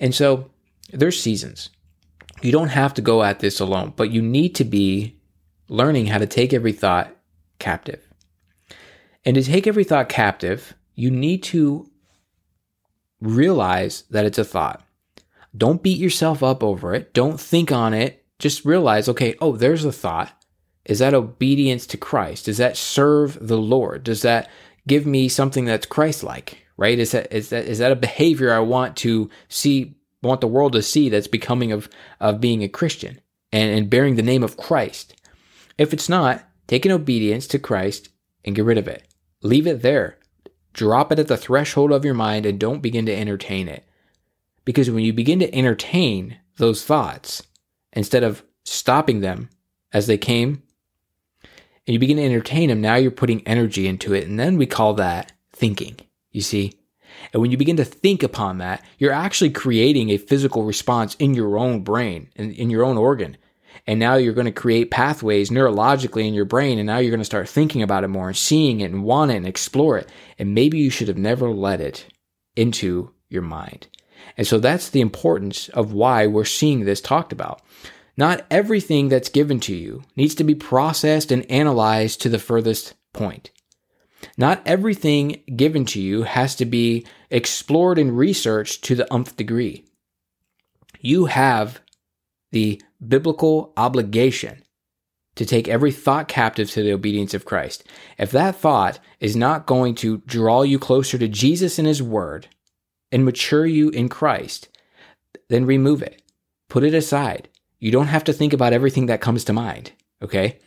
And 0.00 0.14
so 0.14 0.50
there's 0.90 1.20
seasons. 1.20 1.70
You 2.42 2.50
don't 2.50 2.68
have 2.68 2.94
to 2.94 3.02
go 3.02 3.22
at 3.22 3.38
this 3.38 3.60
alone, 3.60 3.92
but 3.94 4.10
you 4.10 4.20
need 4.20 4.54
to 4.56 4.64
be 4.64 5.20
learning 5.68 6.06
how 6.06 6.18
to 6.18 6.26
take 6.26 6.52
every 6.52 6.72
thought 6.72 7.14
captive. 7.58 8.08
And 9.24 9.36
to 9.36 9.42
take 9.42 9.66
every 9.66 9.84
thought 9.84 10.08
captive, 10.08 10.74
you 10.94 11.10
need 11.10 11.44
to 11.44 11.88
realize 13.20 14.02
that 14.10 14.24
it's 14.24 14.38
a 14.38 14.44
thought. 14.44 14.84
Don't 15.56 15.82
beat 15.82 15.98
yourself 15.98 16.42
up 16.42 16.64
over 16.64 16.94
it. 16.94 17.14
Don't 17.14 17.38
think 17.38 17.70
on 17.70 17.94
it. 17.94 18.24
Just 18.38 18.64
realize, 18.64 19.08
okay, 19.08 19.36
oh, 19.40 19.56
there's 19.56 19.84
a 19.84 19.92
thought. 19.92 20.32
Is 20.84 20.98
that 20.98 21.14
obedience 21.14 21.86
to 21.86 21.96
Christ? 21.96 22.46
Does 22.46 22.56
that 22.56 22.76
serve 22.76 23.46
the 23.46 23.58
Lord? 23.58 24.02
Does 24.02 24.22
that 24.22 24.50
give 24.88 25.06
me 25.06 25.28
something 25.28 25.64
that's 25.64 25.86
Christ 25.86 26.24
like? 26.24 26.61
Right? 26.76 26.98
Is 26.98 27.12
that 27.12 27.32
is 27.32 27.50
that 27.50 27.66
is 27.66 27.78
that 27.78 27.92
a 27.92 27.96
behavior 27.96 28.52
I 28.52 28.60
want 28.60 28.96
to 28.98 29.30
see 29.48 29.96
want 30.22 30.40
the 30.40 30.46
world 30.48 30.72
to 30.72 30.82
see 30.82 31.08
that's 31.08 31.26
becoming 31.26 31.72
of 31.72 31.88
of 32.20 32.40
being 32.40 32.62
a 32.62 32.68
Christian 32.68 33.20
and, 33.52 33.76
and 33.76 33.90
bearing 33.90 34.16
the 34.16 34.22
name 34.22 34.42
of 34.42 34.56
Christ? 34.56 35.14
If 35.78 35.92
it's 35.92 36.08
not, 36.08 36.44
take 36.66 36.84
an 36.84 36.92
obedience 36.92 37.46
to 37.48 37.58
Christ 37.58 38.08
and 38.44 38.54
get 38.54 38.64
rid 38.64 38.78
of 38.78 38.88
it. 38.88 39.06
Leave 39.42 39.66
it 39.66 39.82
there. 39.82 40.18
Drop 40.72 41.12
it 41.12 41.18
at 41.18 41.28
the 41.28 41.36
threshold 41.36 41.92
of 41.92 42.04
your 42.04 42.14
mind 42.14 42.46
and 42.46 42.58
don't 42.58 42.82
begin 42.82 43.06
to 43.06 43.14
entertain 43.14 43.68
it. 43.68 43.84
Because 44.64 44.90
when 44.90 45.04
you 45.04 45.12
begin 45.12 45.40
to 45.40 45.54
entertain 45.54 46.38
those 46.56 46.84
thoughts, 46.84 47.42
instead 47.92 48.22
of 48.22 48.42
stopping 48.64 49.20
them 49.20 49.50
as 49.92 50.06
they 50.06 50.18
came, 50.18 50.62
and 51.86 51.94
you 51.94 51.98
begin 51.98 52.16
to 52.16 52.24
entertain 52.24 52.68
them, 52.68 52.80
now 52.80 52.94
you're 52.94 53.10
putting 53.10 53.46
energy 53.46 53.88
into 53.88 54.14
it. 54.14 54.26
And 54.26 54.38
then 54.38 54.56
we 54.56 54.66
call 54.66 54.94
that 54.94 55.32
thinking. 55.52 55.96
You 56.32 56.40
see? 56.40 56.78
And 57.32 57.40
when 57.40 57.50
you 57.50 57.56
begin 57.56 57.76
to 57.76 57.84
think 57.84 58.22
upon 58.22 58.58
that, 58.58 58.84
you're 58.98 59.12
actually 59.12 59.50
creating 59.50 60.10
a 60.10 60.16
physical 60.16 60.64
response 60.64 61.14
in 61.16 61.34
your 61.34 61.58
own 61.58 61.82
brain 61.82 62.30
and 62.36 62.52
in 62.52 62.70
your 62.70 62.84
own 62.84 62.96
organ. 62.96 63.36
And 63.86 63.98
now 63.98 64.14
you're 64.14 64.32
going 64.32 64.46
to 64.46 64.52
create 64.52 64.90
pathways 64.90 65.50
neurologically 65.50 66.26
in 66.26 66.34
your 66.34 66.44
brain. 66.44 66.78
And 66.78 66.86
now 66.86 66.98
you're 66.98 67.10
going 67.10 67.20
to 67.20 67.24
start 67.24 67.48
thinking 67.48 67.82
about 67.82 68.04
it 68.04 68.08
more 68.08 68.28
and 68.28 68.36
seeing 68.36 68.80
it 68.80 68.90
and 68.90 69.04
want 69.04 69.30
it 69.30 69.36
and 69.36 69.46
explore 69.46 69.98
it. 69.98 70.08
And 70.38 70.54
maybe 70.54 70.78
you 70.78 70.90
should 70.90 71.08
have 71.08 71.18
never 71.18 71.50
let 71.50 71.80
it 71.80 72.06
into 72.56 73.12
your 73.28 73.42
mind. 73.42 73.88
And 74.36 74.46
so 74.46 74.58
that's 74.58 74.90
the 74.90 75.00
importance 75.00 75.68
of 75.70 75.92
why 75.92 76.26
we're 76.26 76.44
seeing 76.44 76.84
this 76.84 77.00
talked 77.00 77.32
about. 77.32 77.60
Not 78.16 78.46
everything 78.50 79.08
that's 79.08 79.28
given 79.28 79.58
to 79.60 79.74
you 79.74 80.04
needs 80.16 80.34
to 80.36 80.44
be 80.44 80.54
processed 80.54 81.32
and 81.32 81.50
analyzed 81.50 82.20
to 82.22 82.28
the 82.28 82.38
furthest 82.38 82.94
point. 83.12 83.50
Not 84.36 84.62
everything 84.66 85.42
given 85.56 85.84
to 85.86 86.00
you 86.00 86.22
has 86.22 86.54
to 86.56 86.64
be 86.64 87.06
explored 87.30 87.98
and 87.98 88.16
researched 88.16 88.84
to 88.84 88.94
the 88.94 89.12
umph 89.12 89.36
degree. 89.36 89.84
You 91.00 91.26
have 91.26 91.80
the 92.52 92.80
biblical 93.06 93.72
obligation 93.76 94.62
to 95.34 95.46
take 95.46 95.66
every 95.66 95.90
thought 95.90 96.28
captive 96.28 96.70
to 96.70 96.82
the 96.82 96.92
obedience 96.92 97.34
of 97.34 97.44
Christ. 97.44 97.84
If 98.18 98.30
that 98.32 98.56
thought 98.56 99.00
is 99.18 99.34
not 99.34 99.66
going 99.66 99.94
to 99.96 100.18
draw 100.18 100.62
you 100.62 100.78
closer 100.78 101.18
to 101.18 101.28
Jesus 101.28 101.78
and 101.78 101.88
His 101.88 102.02
Word 102.02 102.48
and 103.10 103.24
mature 103.24 103.66
you 103.66 103.88
in 103.90 104.08
Christ, 104.08 104.68
then 105.48 105.64
remove 105.64 106.02
it. 106.02 106.22
Put 106.68 106.84
it 106.84 106.94
aside. 106.94 107.48
You 107.78 107.90
don't 107.90 108.06
have 108.06 108.24
to 108.24 108.32
think 108.32 108.52
about 108.52 108.72
everything 108.72 109.06
that 109.06 109.20
comes 109.20 109.44
to 109.44 109.52
mind, 109.52 109.92
okay? 110.22 110.58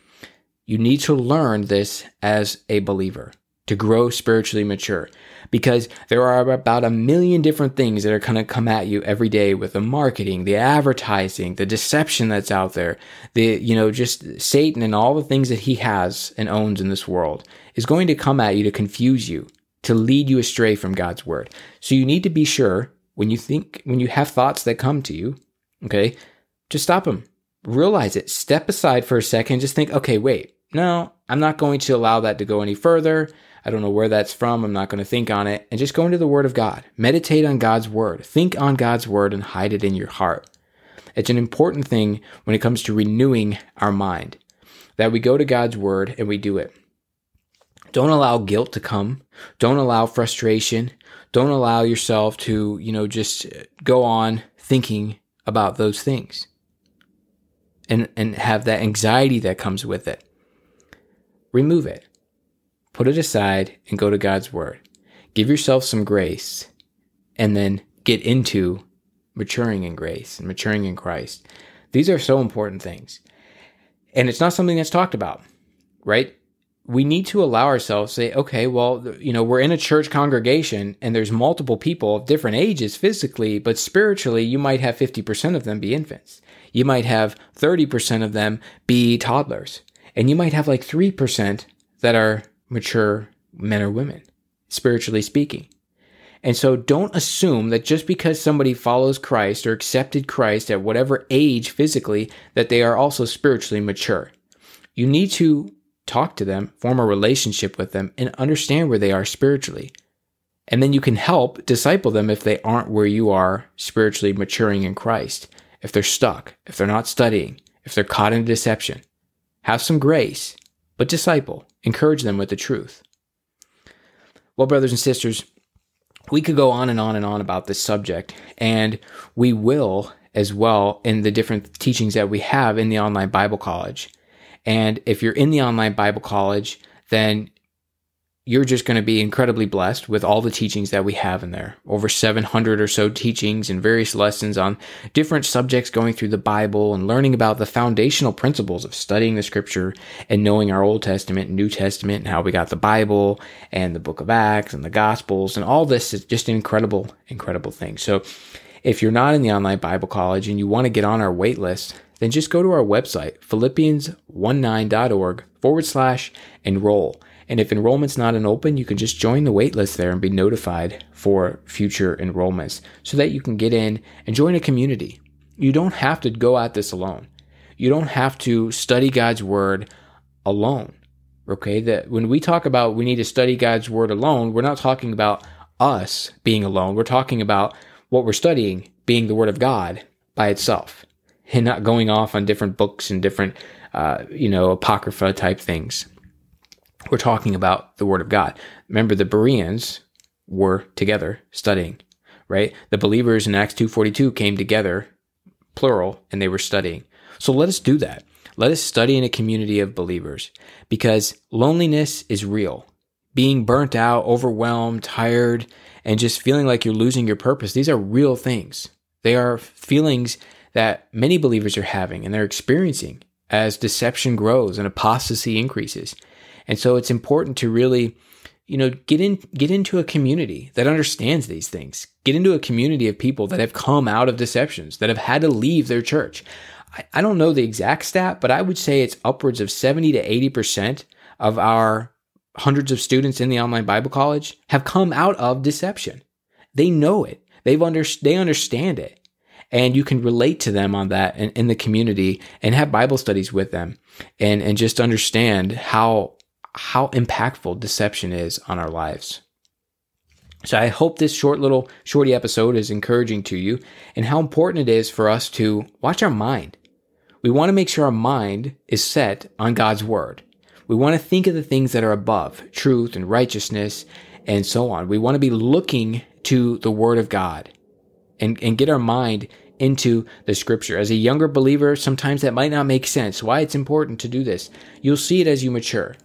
You 0.66 0.78
need 0.78 0.98
to 1.02 1.14
learn 1.14 1.62
this 1.62 2.04
as 2.20 2.58
a 2.68 2.80
believer 2.80 3.32
to 3.66 3.76
grow 3.76 4.10
spiritually 4.10 4.64
mature 4.64 5.08
because 5.50 5.88
there 6.08 6.22
are 6.22 6.50
about 6.50 6.84
a 6.84 6.90
million 6.90 7.42
different 7.42 7.76
things 7.76 8.02
that 8.02 8.12
are 8.12 8.18
going 8.18 8.34
to 8.34 8.44
come 8.44 8.68
at 8.68 8.86
you 8.86 9.02
every 9.02 9.28
day 9.28 9.54
with 9.54 9.72
the 9.72 9.80
marketing, 9.80 10.44
the 10.44 10.56
advertising, 10.56 11.54
the 11.54 11.66
deception 11.66 12.28
that's 12.28 12.50
out 12.50 12.74
there, 12.74 12.96
the, 13.34 13.56
you 13.56 13.74
know, 13.74 13.90
just 13.90 14.40
Satan 14.40 14.82
and 14.82 14.94
all 14.94 15.14
the 15.14 15.22
things 15.22 15.48
that 15.48 15.60
he 15.60 15.76
has 15.76 16.34
and 16.36 16.48
owns 16.48 16.80
in 16.80 16.88
this 16.88 17.08
world 17.08 17.44
is 17.74 17.86
going 17.86 18.06
to 18.06 18.14
come 18.14 18.40
at 18.40 18.56
you 18.56 18.64
to 18.64 18.70
confuse 18.70 19.28
you, 19.28 19.46
to 19.82 19.94
lead 19.94 20.28
you 20.28 20.38
astray 20.38 20.74
from 20.74 20.94
God's 20.94 21.26
word. 21.26 21.50
So 21.80 21.94
you 21.94 22.06
need 22.06 22.22
to 22.22 22.30
be 22.30 22.44
sure 22.44 22.92
when 23.14 23.30
you 23.30 23.36
think, 23.36 23.82
when 23.84 24.00
you 24.00 24.08
have 24.08 24.28
thoughts 24.28 24.64
that 24.64 24.76
come 24.76 25.02
to 25.02 25.14
you, 25.14 25.36
okay, 25.84 26.16
just 26.70 26.84
stop 26.84 27.04
them. 27.04 27.24
Realize 27.64 28.16
it. 28.16 28.30
Step 28.30 28.68
aside 28.68 29.04
for 29.04 29.18
a 29.18 29.22
second. 29.22 29.60
Just 29.60 29.74
think, 29.74 29.90
okay, 29.90 30.18
wait, 30.18 30.54
no, 30.72 31.12
I'm 31.28 31.40
not 31.40 31.58
going 31.58 31.80
to 31.80 31.96
allow 31.96 32.20
that 32.20 32.38
to 32.38 32.44
go 32.44 32.60
any 32.60 32.74
further. 32.74 33.30
I 33.66 33.70
don't 33.70 33.82
know 33.82 33.90
where 33.90 34.08
that's 34.08 34.32
from. 34.32 34.62
I'm 34.62 34.72
not 34.72 34.88
going 34.88 35.00
to 35.00 35.04
think 35.04 35.28
on 35.28 35.48
it. 35.48 35.66
And 35.72 35.78
just 35.80 35.92
go 35.92 36.06
into 36.06 36.18
the 36.18 36.28
Word 36.28 36.46
of 36.46 36.54
God. 36.54 36.84
Meditate 36.96 37.44
on 37.44 37.58
God's 37.58 37.88
Word. 37.88 38.24
Think 38.24 38.56
on 38.60 38.76
God's 38.76 39.08
Word 39.08 39.34
and 39.34 39.42
hide 39.42 39.72
it 39.72 39.82
in 39.82 39.96
your 39.96 40.06
heart. 40.06 40.48
It's 41.16 41.30
an 41.30 41.36
important 41.36 41.88
thing 41.88 42.20
when 42.44 42.54
it 42.54 42.60
comes 42.60 42.80
to 42.84 42.94
renewing 42.94 43.58
our 43.78 43.90
mind 43.90 44.38
that 44.98 45.10
we 45.10 45.18
go 45.18 45.36
to 45.36 45.44
God's 45.44 45.76
Word 45.76 46.14
and 46.16 46.28
we 46.28 46.38
do 46.38 46.58
it. 46.58 46.76
Don't 47.90 48.10
allow 48.10 48.38
guilt 48.38 48.72
to 48.74 48.80
come. 48.80 49.22
Don't 49.58 49.78
allow 49.78 50.06
frustration. 50.06 50.92
Don't 51.32 51.50
allow 51.50 51.82
yourself 51.82 52.36
to, 52.38 52.78
you 52.80 52.92
know, 52.92 53.08
just 53.08 53.46
go 53.82 54.04
on 54.04 54.44
thinking 54.56 55.18
about 55.44 55.76
those 55.76 56.04
things 56.04 56.46
and, 57.88 58.08
and 58.16 58.36
have 58.36 58.64
that 58.66 58.80
anxiety 58.80 59.40
that 59.40 59.58
comes 59.58 59.84
with 59.84 60.06
it. 60.06 60.22
Remove 61.50 61.84
it 61.84 62.06
put 62.96 63.06
it 63.06 63.18
aside 63.18 63.76
and 63.90 63.98
go 63.98 64.08
to 64.08 64.16
God's 64.16 64.54
word. 64.54 64.80
Give 65.34 65.50
yourself 65.50 65.84
some 65.84 66.02
grace 66.02 66.68
and 67.36 67.54
then 67.54 67.82
get 68.04 68.22
into 68.22 68.82
maturing 69.34 69.84
in 69.84 69.94
grace 69.94 70.38
and 70.38 70.48
maturing 70.48 70.86
in 70.86 70.96
Christ. 70.96 71.46
These 71.92 72.08
are 72.08 72.18
so 72.18 72.40
important 72.40 72.80
things. 72.80 73.20
And 74.14 74.30
it's 74.30 74.40
not 74.40 74.54
something 74.54 74.78
that's 74.78 74.88
talked 74.88 75.12
about, 75.12 75.42
right? 76.06 76.34
we 76.86 77.04
need 77.04 77.26
to 77.26 77.42
allow 77.42 77.66
ourselves 77.66 78.12
to 78.12 78.14
say, 78.14 78.32
okay, 78.32 78.66
well, 78.66 79.04
you 79.18 79.32
know, 79.32 79.42
we're 79.42 79.60
in 79.60 79.72
a 79.72 79.76
church 79.76 80.08
congregation 80.08 80.96
and 81.02 81.14
there's 81.14 81.32
multiple 81.32 81.76
people 81.76 82.16
of 82.16 82.26
different 82.26 82.56
ages 82.56 82.96
physically, 82.96 83.58
but 83.58 83.76
spiritually, 83.76 84.44
you 84.44 84.58
might 84.58 84.80
have 84.80 84.96
50% 84.96 85.56
of 85.56 85.64
them 85.64 85.80
be 85.80 85.94
infants. 85.94 86.40
You 86.72 86.84
might 86.84 87.04
have 87.04 87.36
30% 87.56 88.22
of 88.22 88.32
them 88.32 88.60
be 88.86 89.18
toddlers. 89.18 89.82
And 90.14 90.30
you 90.30 90.36
might 90.36 90.52
have 90.52 90.68
like 90.68 90.86
3% 90.86 91.66
that 92.00 92.14
are 92.14 92.44
mature 92.68 93.28
men 93.52 93.82
or 93.82 93.90
women, 93.90 94.22
spiritually 94.68 95.22
speaking. 95.22 95.68
And 96.42 96.56
so 96.56 96.76
don't 96.76 97.16
assume 97.16 97.70
that 97.70 97.84
just 97.84 98.06
because 98.06 98.40
somebody 98.40 98.74
follows 98.74 99.18
Christ 99.18 99.66
or 99.66 99.72
accepted 99.72 100.28
Christ 100.28 100.70
at 100.70 100.80
whatever 100.80 101.26
age 101.30 101.70
physically, 101.70 102.30
that 102.54 102.68
they 102.68 102.82
are 102.82 102.96
also 102.96 103.24
spiritually 103.24 103.80
mature. 103.80 104.30
You 104.94 105.06
need 105.06 105.30
to 105.32 105.72
talk 106.06 106.36
to 106.36 106.44
them, 106.44 106.72
form 106.78 107.00
a 107.00 107.04
relationship 107.04 107.76
with 107.78 107.92
them, 107.92 108.12
and 108.16 108.34
understand 108.36 108.88
where 108.88 108.98
they 108.98 109.12
are 109.12 109.24
spiritually. 109.24 109.90
And 110.68 110.82
then 110.82 110.92
you 110.92 111.00
can 111.00 111.16
help 111.16 111.64
disciple 111.66 112.10
them 112.10 112.30
if 112.30 112.42
they 112.42 112.60
aren't 112.62 112.90
where 112.90 113.06
you 113.06 113.30
are 113.30 113.66
spiritually 113.76 114.32
maturing 114.32 114.84
in 114.84 114.94
Christ, 114.94 115.48
if 115.82 115.92
they're 115.92 116.02
stuck, 116.02 116.54
if 116.66 116.76
they're 116.76 116.86
not 116.86 117.06
studying, 117.06 117.60
if 117.84 117.94
they're 117.94 118.04
caught 118.04 118.32
in 118.32 118.44
deception. 118.44 119.02
Have 119.62 119.82
some 119.82 119.98
grace, 119.98 120.56
but 120.96 121.08
disciple, 121.08 121.66
encourage 121.86 122.22
them 122.22 122.36
with 122.36 122.50
the 122.50 122.56
truth. 122.56 123.02
Well, 124.58 124.66
brothers 124.66 124.92
and 124.92 124.98
sisters, 124.98 125.44
we 126.30 126.42
could 126.42 126.56
go 126.56 126.70
on 126.70 126.90
and 126.90 127.00
on 127.00 127.16
and 127.16 127.24
on 127.24 127.40
about 127.40 127.66
this 127.66 127.80
subject, 127.80 128.34
and 128.58 128.98
we 129.34 129.54
will 129.54 130.12
as 130.34 130.52
well 130.52 131.00
in 131.04 131.22
the 131.22 131.30
different 131.30 131.78
teachings 131.78 132.12
that 132.14 132.28
we 132.28 132.40
have 132.40 132.76
in 132.76 132.90
the 132.90 132.98
online 132.98 133.30
Bible 133.30 133.56
college. 133.56 134.12
And 134.66 135.00
if 135.06 135.22
you're 135.22 135.32
in 135.32 135.50
the 135.50 135.62
online 135.62 135.94
Bible 135.94 136.20
college, 136.20 136.80
then 137.08 137.50
you're 138.48 138.64
just 138.64 138.84
going 138.84 138.94
to 138.94 139.02
be 139.02 139.20
incredibly 139.20 139.66
blessed 139.66 140.08
with 140.08 140.22
all 140.22 140.40
the 140.40 140.52
teachings 140.52 140.90
that 140.90 141.04
we 141.04 141.14
have 141.14 141.42
in 141.42 141.50
there. 141.50 141.74
Over 141.84 142.08
700 142.08 142.80
or 142.80 142.86
so 142.86 143.10
teachings 143.10 143.68
and 143.68 143.82
various 143.82 144.14
lessons 144.14 144.56
on 144.56 144.78
different 145.12 145.44
subjects 145.44 145.90
going 145.90 146.14
through 146.14 146.28
the 146.28 146.38
Bible 146.38 146.94
and 146.94 147.08
learning 147.08 147.34
about 147.34 147.58
the 147.58 147.66
foundational 147.66 148.32
principles 148.32 148.84
of 148.84 148.94
studying 148.94 149.34
the 149.34 149.42
scripture 149.42 149.92
and 150.28 150.44
knowing 150.44 150.70
our 150.70 150.84
Old 150.84 151.02
Testament 151.02 151.48
and 151.48 151.56
New 151.56 151.68
Testament 151.68 152.18
and 152.18 152.28
how 152.28 152.40
we 152.40 152.52
got 152.52 152.68
the 152.68 152.76
Bible 152.76 153.40
and 153.72 153.96
the 153.96 154.00
book 154.00 154.20
of 154.20 154.30
Acts 154.30 154.72
and 154.72 154.84
the 154.84 154.90
Gospels 154.90 155.56
and 155.56 155.64
all 155.64 155.84
this 155.84 156.14
is 156.14 156.24
just 156.24 156.48
an 156.48 156.54
incredible, 156.54 157.08
incredible 157.26 157.72
thing. 157.72 157.98
So 157.98 158.22
if 158.84 159.02
you're 159.02 159.10
not 159.10 159.34
in 159.34 159.42
the 159.42 159.50
online 159.50 159.78
Bible 159.78 160.06
college 160.06 160.48
and 160.48 160.56
you 160.56 160.68
want 160.68 160.84
to 160.84 160.90
get 160.90 161.02
on 161.02 161.20
our 161.20 161.32
wait 161.32 161.58
list, 161.58 162.00
then 162.20 162.30
just 162.30 162.50
go 162.50 162.62
to 162.62 162.70
our 162.70 162.84
website, 162.84 163.40
philippians19.org 163.40 165.42
forward 165.60 165.84
slash 165.84 166.32
enroll 166.62 167.20
and 167.48 167.60
if 167.60 167.70
enrollment's 167.70 168.18
not 168.18 168.34
an 168.34 168.46
open, 168.46 168.76
you 168.76 168.84
can 168.84 168.96
just 168.96 169.18
join 169.18 169.44
the 169.44 169.52
waitlist 169.52 169.96
there 169.96 170.10
and 170.10 170.20
be 170.20 170.30
notified 170.30 171.04
for 171.12 171.60
future 171.64 172.16
enrollments 172.16 172.80
so 173.02 173.16
that 173.16 173.30
you 173.30 173.40
can 173.40 173.56
get 173.56 173.72
in 173.72 174.02
and 174.26 174.34
join 174.34 174.54
a 174.54 174.60
community. 174.60 175.20
You 175.56 175.72
don't 175.72 175.94
have 175.94 176.20
to 176.22 176.30
go 176.30 176.58
at 176.58 176.74
this 176.74 176.92
alone. 176.92 177.28
You 177.76 177.88
don't 177.88 178.08
have 178.08 178.36
to 178.38 178.72
study 178.72 179.10
God's 179.10 179.42
word 179.42 179.92
alone. 180.44 180.94
Okay, 181.48 181.80
that 181.82 182.10
when 182.10 182.28
we 182.28 182.40
talk 182.40 182.66
about 182.66 182.96
we 182.96 183.04
need 183.04 183.16
to 183.16 183.24
study 183.24 183.54
God's 183.54 183.88
word 183.88 184.10
alone, 184.10 184.52
we're 184.52 184.62
not 184.62 184.78
talking 184.78 185.12
about 185.12 185.46
us 185.78 186.32
being 186.42 186.64
alone. 186.64 186.96
We're 186.96 187.04
talking 187.04 187.40
about 187.40 187.74
what 188.08 188.24
we're 188.24 188.32
studying 188.32 188.90
being 189.04 189.28
the 189.28 189.34
word 189.36 189.48
of 189.48 189.60
God 189.60 190.02
by 190.34 190.48
itself 190.48 191.04
and 191.52 191.64
not 191.64 191.84
going 191.84 192.10
off 192.10 192.34
on 192.34 192.44
different 192.44 192.76
books 192.76 193.10
and 193.10 193.22
different, 193.22 193.56
uh, 193.94 194.24
you 194.30 194.48
know, 194.48 194.72
apocrypha 194.72 195.32
type 195.32 195.60
things 195.60 196.06
we're 197.10 197.18
talking 197.18 197.54
about 197.54 197.96
the 197.98 198.06
Word 198.06 198.20
of 198.20 198.28
God. 198.28 198.58
Remember, 198.88 199.14
the 199.14 199.24
Bereans 199.24 200.00
were 200.46 200.86
together 200.94 201.40
studying, 201.50 201.98
right? 202.48 202.72
The 202.90 202.98
believers 202.98 203.46
in 203.46 203.54
Acts 203.54 203.74
2.42 203.74 204.34
came 204.34 204.56
together, 204.56 205.08
plural, 205.74 206.22
and 206.30 206.40
they 206.40 206.48
were 206.48 206.58
studying. 206.58 207.04
So 207.38 207.52
let 207.52 207.68
us 207.68 207.80
do 207.80 207.98
that. 207.98 208.24
Let 208.56 208.70
us 208.70 208.80
study 208.80 209.16
in 209.16 209.24
a 209.24 209.28
community 209.28 209.80
of 209.80 209.94
believers 209.94 210.50
because 210.88 211.38
loneliness 211.50 212.24
is 212.28 212.44
real. 212.44 212.86
Being 213.34 213.66
burnt 213.66 213.94
out, 213.94 214.24
overwhelmed, 214.24 215.02
tired, 215.02 215.66
and 216.04 216.18
just 216.18 216.40
feeling 216.40 216.66
like 216.66 216.84
you're 216.84 216.94
losing 216.94 217.26
your 217.26 217.36
purpose, 217.36 217.74
these 217.74 217.88
are 217.88 217.98
real 217.98 218.34
things. 218.34 218.88
They 219.22 219.36
are 219.36 219.58
feelings 219.58 220.38
that 220.72 221.08
many 221.12 221.36
believers 221.36 221.76
are 221.76 221.82
having 221.82 222.24
and 222.24 222.32
they're 222.32 222.44
experiencing 222.44 223.22
as 223.50 223.76
deception 223.76 224.36
grows 224.36 224.78
and 224.78 224.86
apostasy 224.86 225.58
increases. 225.58 226.16
And 226.68 226.78
so 226.78 226.96
it's 226.96 227.10
important 227.10 227.56
to 227.58 227.70
really, 227.70 228.16
you 228.66 228.76
know, 228.76 228.90
get 228.90 229.20
in, 229.20 229.38
get 229.54 229.70
into 229.70 229.98
a 229.98 230.04
community 230.04 230.70
that 230.74 230.86
understands 230.86 231.46
these 231.46 231.68
things. 231.68 232.06
Get 232.24 232.34
into 232.34 232.52
a 232.52 232.58
community 232.58 233.08
of 233.08 233.18
people 233.18 233.46
that 233.48 233.60
have 233.60 233.72
come 233.72 234.08
out 234.08 234.28
of 234.28 234.36
deceptions, 234.36 234.98
that 234.98 235.08
have 235.08 235.18
had 235.18 235.42
to 235.42 235.48
leave 235.48 235.88
their 235.88 236.02
church. 236.02 236.44
I, 236.92 237.04
I 237.14 237.20
don't 237.22 237.38
know 237.38 237.52
the 237.52 237.64
exact 237.64 238.04
stat, 238.04 238.40
but 238.40 238.50
I 238.50 238.62
would 238.62 238.78
say 238.78 239.02
it's 239.02 239.18
upwards 239.24 239.60
of 239.60 239.70
70 239.70 240.12
to 240.12 240.50
80% 240.50 241.04
of 241.38 241.58
our 241.58 242.12
hundreds 242.56 242.90
of 242.90 243.00
students 243.00 243.40
in 243.40 243.48
the 243.48 243.60
online 243.60 243.84
Bible 243.84 244.10
college 244.10 244.56
have 244.68 244.84
come 244.84 245.12
out 245.12 245.36
of 245.36 245.62
deception. 245.62 246.22
They 246.74 246.90
know 246.90 247.24
it. 247.24 247.42
They've 247.64 247.82
under, 247.82 248.04
they 248.22 248.36
understand 248.36 248.98
it 248.98 249.20
and 249.70 249.96
you 249.96 250.04
can 250.04 250.22
relate 250.22 250.60
to 250.60 250.72
them 250.72 250.94
on 250.94 251.08
that 251.08 251.36
in, 251.36 251.50
in, 251.50 251.66
the 251.66 251.74
community 251.74 252.40
and 252.62 252.74
have 252.74 252.92
Bible 252.92 253.18
studies 253.18 253.52
with 253.52 253.72
them 253.72 253.98
and, 254.38 254.62
and 254.62 254.78
just 254.78 255.00
understand 255.00 255.72
how 255.72 256.35
how 256.76 257.08
impactful 257.08 257.80
deception 257.80 258.32
is 258.32 258.58
on 258.68 258.78
our 258.78 258.90
lives. 258.90 259.40
So 260.64 260.78
I 260.78 260.88
hope 260.88 261.18
this 261.18 261.34
short 261.34 261.60
little 261.60 261.88
shorty 262.04 262.34
episode 262.34 262.76
is 262.76 262.90
encouraging 262.90 263.42
to 263.44 263.56
you 263.56 263.78
and 264.14 264.26
how 264.26 264.40
important 264.40 264.88
it 264.88 264.92
is 264.92 265.10
for 265.10 265.28
us 265.28 265.48
to 265.50 265.86
watch 266.00 266.22
our 266.22 266.30
mind. 266.30 266.76
We 267.42 267.50
want 267.50 267.68
to 267.68 267.74
make 267.74 267.88
sure 267.88 268.06
our 268.06 268.10
mind 268.10 268.74
is 268.88 269.04
set 269.04 269.52
on 269.58 269.74
God's 269.74 270.02
word. 270.02 270.42
We 270.88 270.96
want 270.96 271.14
to 271.14 271.24
think 271.24 271.46
of 271.46 271.54
the 271.54 271.62
things 271.62 271.92
that 271.92 272.04
are 272.04 272.12
above, 272.12 272.62
truth 272.72 273.14
and 273.14 273.30
righteousness 273.30 274.06
and 274.46 274.64
so 274.64 274.90
on. 274.90 275.08
We 275.08 275.18
want 275.18 275.34
to 275.34 275.40
be 275.40 275.50
looking 275.50 276.22
to 276.44 276.78
the 276.78 276.90
word 276.90 277.18
of 277.18 277.28
God 277.28 277.70
and, 278.40 278.60
and 278.62 278.78
get 278.78 278.88
our 278.88 278.98
mind 278.98 279.48
into 279.78 280.26
the 280.46 280.54
scripture. 280.54 280.98
As 280.98 281.10
a 281.10 281.16
younger 281.16 281.48
believer, 281.48 281.96
sometimes 281.96 282.42
that 282.42 282.54
might 282.54 282.70
not 282.70 282.86
make 282.86 283.06
sense. 283.06 283.42
Why 283.42 283.60
it's 283.60 283.74
important 283.74 284.20
to 284.20 284.28
do 284.28 284.42
this. 284.42 284.70
You'll 285.02 285.16
see 285.16 285.40
it 285.40 285.46
as 285.46 285.62
you 285.62 285.70
mature. 285.70 286.16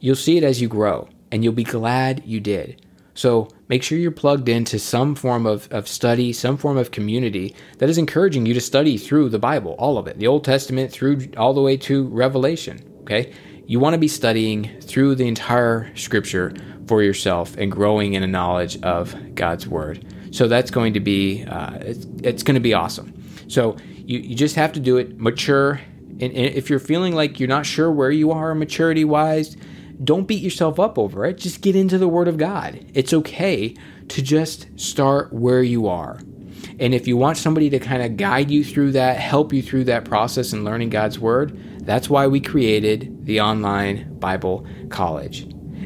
You'll 0.00 0.16
see 0.16 0.36
it 0.36 0.44
as 0.44 0.60
you 0.60 0.68
grow, 0.68 1.08
and 1.30 1.44
you'll 1.44 1.52
be 1.52 1.64
glad 1.64 2.22
you 2.24 2.40
did. 2.40 2.84
So 3.14 3.48
make 3.68 3.82
sure 3.82 3.98
you're 3.98 4.10
plugged 4.10 4.48
into 4.48 4.78
some 4.78 5.14
form 5.14 5.44
of, 5.44 5.68
of 5.70 5.86
study, 5.86 6.32
some 6.32 6.56
form 6.56 6.78
of 6.78 6.90
community 6.90 7.54
that 7.78 7.90
is 7.90 7.98
encouraging 7.98 8.46
you 8.46 8.54
to 8.54 8.60
study 8.60 8.96
through 8.96 9.28
the 9.28 9.38
Bible, 9.38 9.74
all 9.78 9.98
of 9.98 10.06
it, 10.06 10.18
the 10.18 10.26
Old 10.26 10.44
Testament 10.44 10.90
through 10.90 11.28
all 11.36 11.52
the 11.52 11.60
way 11.60 11.76
to 11.76 12.08
Revelation. 12.08 12.82
Okay? 13.02 13.32
You 13.66 13.78
want 13.78 13.94
to 13.94 13.98
be 13.98 14.08
studying 14.08 14.80
through 14.80 15.16
the 15.16 15.28
entire 15.28 15.94
scripture 15.96 16.54
for 16.86 17.02
yourself 17.02 17.56
and 17.56 17.70
growing 17.70 18.14
in 18.14 18.22
a 18.22 18.26
knowledge 18.26 18.80
of 18.82 19.34
God's 19.34 19.68
word. 19.68 20.04
So 20.30 20.48
that's 20.48 20.70
going 20.70 20.94
to 20.94 21.00
be 21.00 21.44
uh, 21.44 21.74
it's, 21.80 22.06
it's 22.22 22.42
going 22.42 22.54
to 22.54 22.60
be 22.60 22.74
awesome. 22.74 23.12
So 23.48 23.76
you, 23.96 24.18
you 24.20 24.34
just 24.34 24.56
have 24.56 24.72
to 24.72 24.80
do 24.80 24.96
it 24.96 25.18
mature. 25.18 25.80
And, 26.20 26.22
and 26.22 26.54
if 26.54 26.70
you're 26.70 26.78
feeling 26.78 27.14
like 27.14 27.38
you're 27.38 27.48
not 27.48 27.66
sure 27.66 27.90
where 27.92 28.10
you 28.10 28.32
are 28.32 28.54
maturity 28.54 29.04
wise, 29.04 29.56
don't 30.02 30.26
beat 30.26 30.42
yourself 30.42 30.80
up 30.80 30.98
over 30.98 31.26
it. 31.26 31.38
Just 31.38 31.60
get 31.60 31.76
into 31.76 31.98
the 31.98 32.08
Word 32.08 32.28
of 32.28 32.38
God. 32.38 32.84
It's 32.94 33.12
okay 33.12 33.76
to 34.08 34.22
just 34.22 34.66
start 34.78 35.32
where 35.32 35.62
you 35.62 35.88
are. 35.88 36.18
And 36.78 36.94
if 36.94 37.06
you 37.06 37.16
want 37.16 37.36
somebody 37.36 37.68
to 37.70 37.78
kind 37.78 38.02
of 38.02 38.16
guide 38.16 38.50
you 38.50 38.64
through 38.64 38.92
that, 38.92 39.18
help 39.18 39.52
you 39.52 39.62
through 39.62 39.84
that 39.84 40.04
process 40.04 40.52
in 40.52 40.64
learning 40.64 40.90
God's 40.90 41.18
Word, 41.18 41.84
that's 41.84 42.08
why 42.08 42.26
we 42.26 42.40
created 42.40 43.26
the 43.26 43.40
online 43.40 44.18
Bible 44.18 44.66
College. 44.88 45.42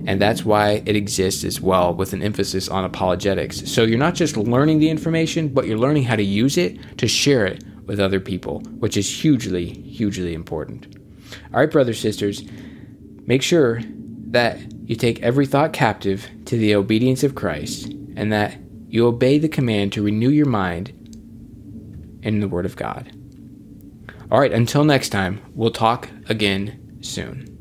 And 0.07 0.21
that's 0.21 0.45
why 0.45 0.83
it 0.85 0.97
exists 0.97 1.45
as 1.45 1.61
well 1.61 1.95
with 1.95 2.13
an 2.13 2.23
emphasis 2.23 2.69
on 2.69 2.85
apologetics. 2.85 3.71
So 3.71 3.83
you're 3.85 3.99
not 3.99 4.15
just 4.15 4.37
learning 4.37 4.79
the 4.79 4.91
information, 4.91 5.49
but 5.49 5.67
you're 5.67 5.79
learning 5.79 6.05
how 6.05 6.17
to 6.17 6.23
use 6.23 6.59
it 6.59 6.99
to 6.99 7.09
share 7.09 7.47
it 7.47 7.65
with 7.87 8.01
other 8.01 8.21
people, 8.21 8.61
which 8.79 8.97
is 8.97 9.23
hugely, 9.23 9.67
hugely 9.67 10.35
important. 10.35 10.95
All 11.53 11.61
right, 11.61 11.71
brothers, 11.71 12.01
sisters, 12.01 12.45
make 13.27 13.43
sure 13.43 13.81
that 14.31 14.59
you 14.89 14.97
take 14.97 15.23
every 15.23 15.47
thought 15.47 15.73
captive 15.73 16.29
to 16.47 16.57
the 16.57 16.75
obedience 16.75 17.23
of 17.23 17.35
Christ, 17.35 17.87
and 18.17 18.33
that 18.33 18.59
you 18.89 19.07
obey 19.07 19.39
the 19.39 19.49
command 19.49 19.93
to 19.93 20.03
renew 20.03 20.31
your 20.31 20.47
mind 20.47 20.91
in 22.23 22.41
the 22.41 22.49
Word 22.49 22.67
of 22.67 22.77
God. 22.77 23.17
All 24.31 24.41
right, 24.41 24.53
until 24.53 24.85
next 24.85 25.11
time, 25.11 25.41
we'll 25.55 25.71
talk 25.71 26.09
again 26.29 26.99
soon. 27.01 27.54